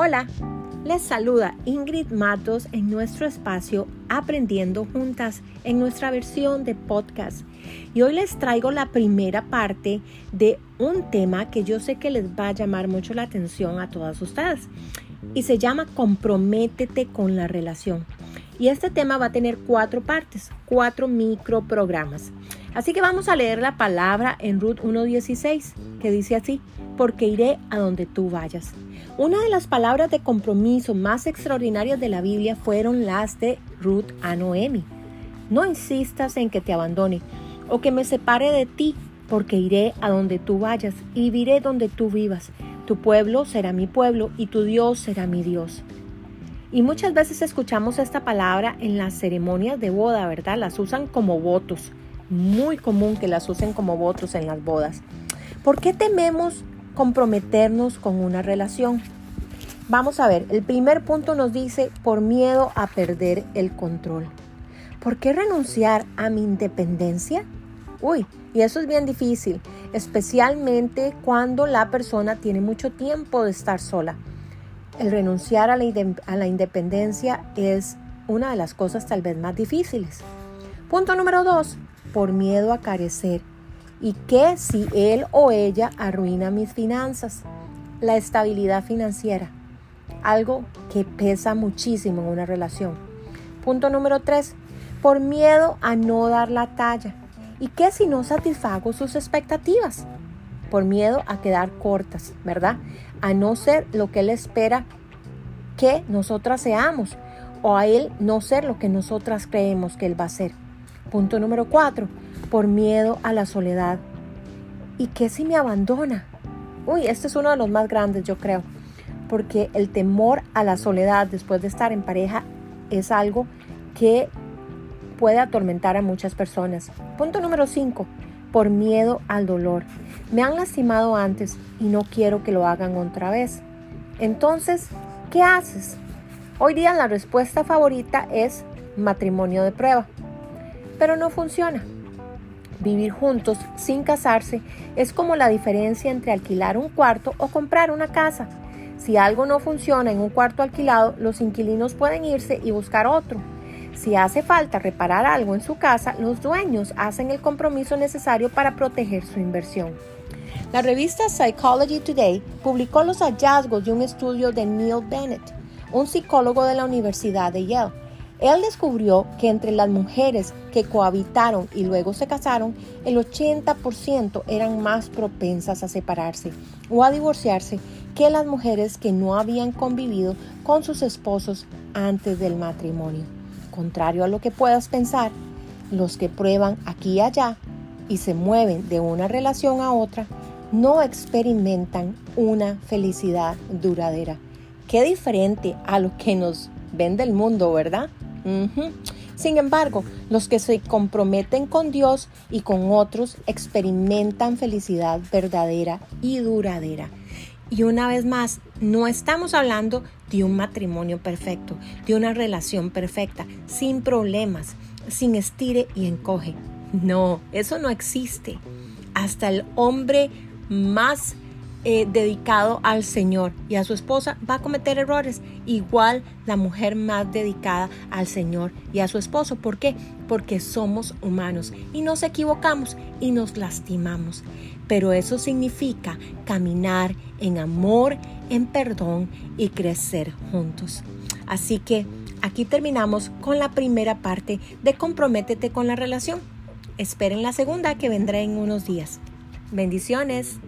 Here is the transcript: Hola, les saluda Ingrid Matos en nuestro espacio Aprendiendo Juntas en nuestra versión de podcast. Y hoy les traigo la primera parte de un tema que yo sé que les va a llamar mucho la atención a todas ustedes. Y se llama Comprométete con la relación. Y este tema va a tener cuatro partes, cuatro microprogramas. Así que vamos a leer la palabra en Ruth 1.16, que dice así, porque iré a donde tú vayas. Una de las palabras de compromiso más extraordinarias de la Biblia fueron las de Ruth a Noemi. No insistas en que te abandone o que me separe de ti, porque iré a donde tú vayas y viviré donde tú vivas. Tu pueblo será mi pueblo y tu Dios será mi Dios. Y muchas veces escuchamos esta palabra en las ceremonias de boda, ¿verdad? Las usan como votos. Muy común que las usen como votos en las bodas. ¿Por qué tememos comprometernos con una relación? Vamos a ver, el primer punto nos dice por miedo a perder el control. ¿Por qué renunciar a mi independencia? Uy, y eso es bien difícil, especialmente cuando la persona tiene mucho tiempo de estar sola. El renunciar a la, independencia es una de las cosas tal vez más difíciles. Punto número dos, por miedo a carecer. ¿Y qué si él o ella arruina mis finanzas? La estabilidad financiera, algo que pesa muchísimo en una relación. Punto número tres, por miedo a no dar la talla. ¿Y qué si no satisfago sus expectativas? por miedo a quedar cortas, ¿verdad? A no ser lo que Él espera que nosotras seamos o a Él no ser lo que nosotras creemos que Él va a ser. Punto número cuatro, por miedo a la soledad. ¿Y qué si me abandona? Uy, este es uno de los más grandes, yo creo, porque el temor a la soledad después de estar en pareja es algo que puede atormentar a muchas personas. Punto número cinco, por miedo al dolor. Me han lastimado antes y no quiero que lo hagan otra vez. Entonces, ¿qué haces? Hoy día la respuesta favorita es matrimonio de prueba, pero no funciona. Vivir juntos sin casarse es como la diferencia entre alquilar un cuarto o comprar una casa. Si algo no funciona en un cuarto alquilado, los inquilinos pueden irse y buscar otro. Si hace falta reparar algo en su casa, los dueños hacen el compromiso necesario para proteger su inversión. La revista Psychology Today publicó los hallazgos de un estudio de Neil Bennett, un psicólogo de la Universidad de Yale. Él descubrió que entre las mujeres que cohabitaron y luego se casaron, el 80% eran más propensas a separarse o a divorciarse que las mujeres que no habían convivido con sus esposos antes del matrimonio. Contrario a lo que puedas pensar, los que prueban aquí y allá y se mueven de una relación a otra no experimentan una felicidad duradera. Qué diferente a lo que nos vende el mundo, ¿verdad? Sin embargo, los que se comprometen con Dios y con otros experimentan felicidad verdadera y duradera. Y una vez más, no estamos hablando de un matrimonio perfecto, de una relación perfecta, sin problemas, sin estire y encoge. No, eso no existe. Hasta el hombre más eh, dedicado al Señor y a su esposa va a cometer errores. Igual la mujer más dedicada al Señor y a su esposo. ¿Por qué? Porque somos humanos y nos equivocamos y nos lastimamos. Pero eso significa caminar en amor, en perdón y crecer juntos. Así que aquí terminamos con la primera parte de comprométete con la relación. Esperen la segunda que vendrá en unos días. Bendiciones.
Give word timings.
Hola, 0.00 0.28
les 0.84 1.02
saluda 1.02 1.56
Ingrid 1.64 2.12
Matos 2.12 2.68
en 2.70 2.88
nuestro 2.88 3.26
espacio 3.26 3.88
Aprendiendo 4.08 4.86
Juntas 4.92 5.42
en 5.64 5.80
nuestra 5.80 6.12
versión 6.12 6.62
de 6.62 6.76
podcast. 6.76 7.40
Y 7.94 8.02
hoy 8.02 8.14
les 8.14 8.38
traigo 8.38 8.70
la 8.70 8.92
primera 8.92 9.42
parte 9.42 10.00
de 10.30 10.60
un 10.78 11.10
tema 11.10 11.50
que 11.50 11.64
yo 11.64 11.80
sé 11.80 11.96
que 11.96 12.12
les 12.12 12.26
va 12.26 12.46
a 12.46 12.52
llamar 12.52 12.86
mucho 12.86 13.12
la 13.12 13.22
atención 13.22 13.80
a 13.80 13.90
todas 13.90 14.22
ustedes. 14.22 14.68
Y 15.34 15.42
se 15.42 15.58
llama 15.58 15.86
Comprométete 15.96 17.06
con 17.06 17.34
la 17.34 17.48
relación. 17.48 18.06
Y 18.56 18.68
este 18.68 18.90
tema 18.90 19.18
va 19.18 19.26
a 19.26 19.32
tener 19.32 19.58
cuatro 19.58 20.00
partes, 20.00 20.52
cuatro 20.66 21.08
microprogramas. 21.08 22.30
Así 22.74 22.92
que 22.92 23.00
vamos 23.00 23.28
a 23.28 23.36
leer 23.36 23.58
la 23.60 23.76
palabra 23.76 24.36
en 24.38 24.60
Ruth 24.60 24.80
1.16, 24.80 26.00
que 26.00 26.10
dice 26.10 26.36
así, 26.36 26.60
porque 26.96 27.26
iré 27.26 27.58
a 27.70 27.78
donde 27.78 28.06
tú 28.06 28.30
vayas. 28.30 28.72
Una 29.16 29.42
de 29.42 29.48
las 29.48 29.66
palabras 29.66 30.10
de 30.10 30.20
compromiso 30.20 30.94
más 30.94 31.26
extraordinarias 31.26 31.98
de 31.98 32.08
la 32.08 32.20
Biblia 32.20 32.56
fueron 32.56 33.04
las 33.06 33.40
de 33.40 33.58
Ruth 33.80 34.12
a 34.22 34.36
Noemi. 34.36 34.84
No 35.50 35.64
insistas 35.64 36.36
en 36.36 36.50
que 36.50 36.60
te 36.60 36.72
abandone 36.72 37.20
o 37.68 37.80
que 37.80 37.90
me 37.90 38.04
separe 38.04 38.52
de 38.52 38.66
ti, 38.66 38.94
porque 39.28 39.56
iré 39.56 39.92
a 40.00 40.10
donde 40.10 40.38
tú 40.38 40.58
vayas 40.58 40.94
y 41.14 41.30
viviré 41.30 41.60
donde 41.60 41.88
tú 41.88 42.10
vivas. 42.10 42.50
Tu 42.86 42.96
pueblo 42.96 43.44
será 43.44 43.72
mi 43.72 43.86
pueblo 43.86 44.30
y 44.38 44.46
tu 44.46 44.62
Dios 44.62 44.98
será 44.98 45.26
mi 45.26 45.42
Dios. 45.42 45.82
Y 46.70 46.82
muchas 46.82 47.14
veces 47.14 47.42
escuchamos 47.42 47.98
esta 47.98 48.24
palabra 48.24 48.76
en 48.80 48.98
las 48.98 49.14
ceremonias 49.14 49.80
de 49.80 49.90
boda, 49.90 50.26
¿verdad? 50.26 50.58
Las 50.58 50.78
usan 50.78 51.06
como 51.06 51.40
votos. 51.40 51.92
Muy 52.30 52.76
común 52.76 53.16
que 53.16 53.28
las 53.28 53.48
usen 53.48 53.72
como 53.72 53.96
votos 53.96 54.34
en 54.34 54.46
las 54.46 54.62
bodas. 54.62 55.00
¿Por 55.64 55.80
qué 55.80 55.92
tememos 55.92 56.64
comprometernos 56.94 57.98
con 57.98 58.16
una 58.16 58.42
relación? 58.42 59.02
Vamos 59.88 60.20
a 60.20 60.28
ver, 60.28 60.44
el 60.50 60.62
primer 60.62 61.02
punto 61.02 61.34
nos 61.34 61.52
dice 61.52 61.90
por 62.02 62.20
miedo 62.20 62.72
a 62.74 62.86
perder 62.86 63.44
el 63.54 63.74
control. 63.74 64.28
¿Por 65.00 65.16
qué 65.16 65.32
renunciar 65.32 66.04
a 66.16 66.28
mi 66.28 66.42
independencia? 66.42 67.44
Uy, 68.02 68.26
y 68.52 68.60
eso 68.60 68.80
es 68.80 68.86
bien 68.86 69.06
difícil, 69.06 69.60
especialmente 69.92 71.14
cuando 71.24 71.66
la 71.66 71.90
persona 71.90 72.36
tiene 72.36 72.60
mucho 72.60 72.90
tiempo 72.90 73.44
de 73.44 73.50
estar 73.50 73.80
sola. 73.80 74.16
El 74.98 75.10
renunciar 75.10 75.70
a 75.70 75.76
la, 75.76 76.46
independencia 76.46 77.44
es 77.56 77.96
una 78.26 78.50
de 78.50 78.56
las 78.56 78.74
cosas 78.74 79.06
tal 79.06 79.22
vez 79.22 79.36
más 79.36 79.54
difíciles. 79.54 80.20
Punto 80.90 81.14
número 81.14 81.44
dos, 81.44 81.78
por 82.12 82.32
miedo 82.32 82.72
a 82.72 82.78
carecer. 82.78 83.40
¿Y 84.00 84.14
qué 84.26 84.56
si 84.56 84.86
él 84.94 85.26
o 85.30 85.50
ella 85.50 85.90
arruina 85.98 86.50
mis 86.50 86.72
finanzas? 86.72 87.42
La 88.00 88.16
estabilidad 88.16 88.84
financiera, 88.84 89.50
algo 90.22 90.64
que 90.92 91.04
pesa 91.04 91.54
muchísimo 91.54 92.22
en 92.22 92.28
una 92.28 92.46
relación. 92.46 92.94
Punto 93.64 93.90
número 93.90 94.20
tres, 94.20 94.54
por 95.02 95.20
miedo 95.20 95.78
a 95.80 95.96
no 95.96 96.28
dar 96.28 96.50
la 96.50 96.76
talla. 96.76 97.14
¿Y 97.60 97.68
qué 97.68 97.90
si 97.90 98.06
no 98.06 98.22
satisfago 98.22 98.92
sus 98.92 99.16
expectativas? 99.16 100.06
por 100.70 100.84
miedo 100.84 101.22
a 101.26 101.40
quedar 101.40 101.70
cortas, 101.70 102.32
¿verdad? 102.44 102.76
A 103.20 103.34
no 103.34 103.56
ser 103.56 103.86
lo 103.92 104.10
que 104.10 104.20
Él 104.20 104.30
espera 104.30 104.84
que 105.76 106.04
nosotras 106.08 106.60
seamos 106.60 107.16
o 107.62 107.76
a 107.76 107.86
Él 107.86 108.12
no 108.20 108.40
ser 108.40 108.64
lo 108.64 108.78
que 108.78 108.88
nosotras 108.88 109.46
creemos 109.46 109.96
que 109.96 110.06
Él 110.06 110.20
va 110.20 110.24
a 110.24 110.30
ser. 110.30 110.52
Punto 111.10 111.40
número 111.40 111.64
cuatro, 111.64 112.06
por 112.50 112.66
miedo 112.66 113.18
a 113.22 113.32
la 113.32 113.46
soledad. 113.46 113.98
¿Y 114.98 115.06
qué 115.08 115.28
si 115.28 115.44
me 115.44 115.56
abandona? 115.56 116.24
Uy, 116.86 117.06
este 117.06 117.28
es 117.28 117.36
uno 117.36 117.50
de 117.50 117.56
los 117.56 117.70
más 117.70 117.88
grandes, 117.88 118.24
yo 118.24 118.36
creo, 118.36 118.62
porque 119.28 119.70
el 119.72 119.88
temor 119.88 120.42
a 120.54 120.64
la 120.64 120.76
soledad 120.76 121.26
después 121.26 121.62
de 121.62 121.68
estar 121.68 121.92
en 121.92 122.02
pareja 122.02 122.42
es 122.90 123.10
algo 123.10 123.46
que 123.94 124.28
puede 125.18 125.38
atormentar 125.38 125.96
a 125.96 126.02
muchas 126.02 126.34
personas. 126.34 126.90
Punto 127.16 127.40
número 127.40 127.66
cinco, 127.66 128.06
por 128.52 128.70
miedo 128.70 129.20
al 129.28 129.46
dolor. 129.46 129.84
Me 130.32 130.42
han 130.42 130.56
lastimado 130.56 131.16
antes 131.16 131.58
y 131.80 131.84
no 131.84 132.02
quiero 132.02 132.42
que 132.42 132.52
lo 132.52 132.66
hagan 132.66 132.96
otra 132.96 133.30
vez. 133.30 133.60
Entonces, 134.18 134.88
¿qué 135.30 135.42
haces? 135.42 135.96
Hoy 136.58 136.74
día 136.74 136.92
la 136.92 137.06
respuesta 137.06 137.64
favorita 137.64 138.26
es 138.32 138.64
matrimonio 138.96 139.62
de 139.62 139.72
prueba, 139.72 140.06
pero 140.98 141.16
no 141.16 141.30
funciona. 141.30 141.82
Vivir 142.80 143.10
juntos 143.10 143.58
sin 143.76 144.04
casarse 144.04 144.60
es 144.94 145.12
como 145.12 145.36
la 145.36 145.48
diferencia 145.48 146.10
entre 146.10 146.32
alquilar 146.32 146.76
un 146.76 146.88
cuarto 146.88 147.34
o 147.38 147.48
comprar 147.48 147.90
una 147.90 148.08
casa. 148.08 148.48
Si 148.98 149.16
algo 149.16 149.46
no 149.46 149.58
funciona 149.58 150.10
en 150.12 150.20
un 150.20 150.28
cuarto 150.28 150.62
alquilado, 150.62 151.14
los 151.18 151.40
inquilinos 151.40 151.94
pueden 151.94 152.24
irse 152.24 152.60
y 152.62 152.70
buscar 152.70 153.06
otro. 153.06 153.40
Si 153.94 154.14
hace 154.14 154.42
falta 154.42 154.78
reparar 154.78 155.26
algo 155.26 155.54
en 155.56 155.60
su 155.60 155.76
casa, 155.76 156.14
los 156.20 156.40
dueños 156.40 156.94
hacen 156.96 157.32
el 157.32 157.40
compromiso 157.40 157.96
necesario 157.96 158.48
para 158.48 158.76
proteger 158.76 159.24
su 159.24 159.40
inversión. 159.40 159.94
La 160.72 160.82
revista 160.82 161.28
Psychology 161.28 161.98
Today 161.98 162.40
publicó 162.62 163.02
los 163.02 163.18
hallazgos 163.18 163.84
de 163.84 163.92
un 163.92 164.02
estudio 164.02 164.52
de 164.52 164.66
Neil 164.66 165.04
Bennett, 165.08 165.42
un 165.92 166.06
psicólogo 166.06 166.64
de 166.64 166.74
la 166.74 166.84
Universidad 166.84 167.52
de 167.52 167.66
Yale. 167.66 168.07
Él 168.40 168.62
descubrió 168.62 169.26
que 169.40 169.48
entre 169.48 169.72
las 169.72 169.88
mujeres 169.88 170.54
que 170.72 170.84
cohabitaron 170.84 171.68
y 171.74 171.84
luego 171.84 172.14
se 172.14 172.28
casaron, 172.28 172.74
el 173.04 173.16
80% 173.16 174.42
eran 174.46 174.80
más 174.80 175.08
propensas 175.08 175.82
a 175.82 175.88
separarse 175.88 176.52
o 176.88 177.02
a 177.02 177.10
divorciarse 177.10 177.80
que 178.14 178.30
las 178.30 178.46
mujeres 178.46 178.96
que 178.96 179.12
no 179.12 179.36
habían 179.36 179.72
convivido 179.72 180.36
con 180.62 180.84
sus 180.84 181.02
esposos 181.02 181.66
antes 181.94 182.38
del 182.38 182.54
matrimonio. 182.56 183.24
Contrario 183.72 184.24
a 184.24 184.28
lo 184.28 184.40
que 184.40 184.50
puedas 184.50 184.88
pensar, 184.88 185.32
los 185.90 186.16
que 186.16 186.28
prueban 186.28 186.76
aquí 186.84 187.14
y 187.14 187.20
allá 187.20 187.56
y 188.08 188.18
se 188.18 188.34
mueven 188.34 188.88
de 188.88 189.00
una 189.00 189.28
relación 189.28 189.80
a 189.80 189.92
otra 189.92 190.26
no 190.70 191.02
experimentan 191.02 192.14
una 192.36 192.76
felicidad 192.86 193.56
duradera. 193.70 194.36
Qué 194.86 195.02
diferente 195.02 195.74
a 195.86 195.98
lo 195.98 196.16
que 196.18 196.34
nos 196.34 196.70
vende 196.92 197.22
el 197.22 197.32
mundo, 197.32 197.72
¿verdad? 197.72 198.10
Sin 199.36 199.56
embargo, 199.56 200.04
los 200.30 200.48
que 200.48 200.58
se 200.58 200.80
comprometen 200.80 201.66
con 201.66 201.92
Dios 201.92 202.28
y 202.50 202.62
con 202.62 202.90
otros 202.90 203.36
experimentan 203.46 204.56
felicidad 204.56 205.20
verdadera 205.30 206.00
y 206.22 206.38
duradera. 206.38 207.08
Y 207.70 207.82
una 207.82 208.08
vez 208.08 208.24
más, 208.24 208.60
no 208.80 209.06
estamos 209.06 209.54
hablando 209.54 210.02
de 210.30 210.42
un 210.42 210.56
matrimonio 210.56 211.18
perfecto, 211.18 211.76
de 212.06 212.14
una 212.14 212.32
relación 212.32 212.90
perfecta, 212.90 213.46
sin 213.66 214.02
problemas, 214.02 214.74
sin 215.08 215.34
estire 215.34 215.86
y 215.94 216.06
encoge. 216.06 216.54
No, 216.92 217.40
eso 217.52 217.78
no 217.78 217.90
existe. 217.90 218.58
Hasta 219.14 219.48
el 219.50 219.64
hombre 219.74 220.30
más 220.68 221.34
eh, 221.90 222.06
dedicado 222.06 222.80
al 222.82 223.02
Señor 223.02 223.54
y 223.66 223.76
a 223.76 223.82
su 223.82 223.94
esposa 223.94 224.36
va 224.46 224.56
a 224.56 224.58
cometer 224.58 224.98
errores. 224.98 225.40
Igual 225.64 226.22
la 226.44 226.58
mujer 226.58 226.96
más 226.96 227.32
dedicada 227.32 227.88
al 228.10 228.26
Señor 228.26 228.72
y 228.92 228.98
a 228.98 229.08
su 229.08 229.16
esposo. 229.16 229.56
¿Por 229.56 229.78
qué? 229.78 229.94
Porque 230.28 230.60
somos 230.60 231.14
humanos 231.22 231.72
y 231.94 232.02
nos 232.02 232.22
equivocamos 232.22 232.98
y 233.20 233.30
nos 233.30 233.56
lastimamos. 233.56 234.44
Pero 234.86 235.12
eso 235.14 235.38
significa 235.38 236.18
caminar 236.44 237.14
en 237.40 237.56
amor, 237.56 238.18
en 238.50 238.66
perdón 238.66 239.30
y 239.56 239.70
crecer 239.70 240.34
juntos. 240.52 241.02
Así 241.46 241.78
que 241.78 242.04
aquí 242.42 242.66
terminamos 242.66 243.30
con 243.40 243.58
la 243.58 243.70
primera 243.70 244.18
parte 244.18 244.60
de 244.82 244.92
comprométete 244.92 245.70
con 245.70 245.86
la 245.86 245.96
relación. 245.96 246.40
Esperen 246.98 247.40
la 247.40 247.54
segunda 247.54 247.94
que 247.96 248.10
vendrá 248.10 248.40
en 248.40 248.58
unos 248.58 248.84
días. 248.84 249.20
Bendiciones. 249.72 250.58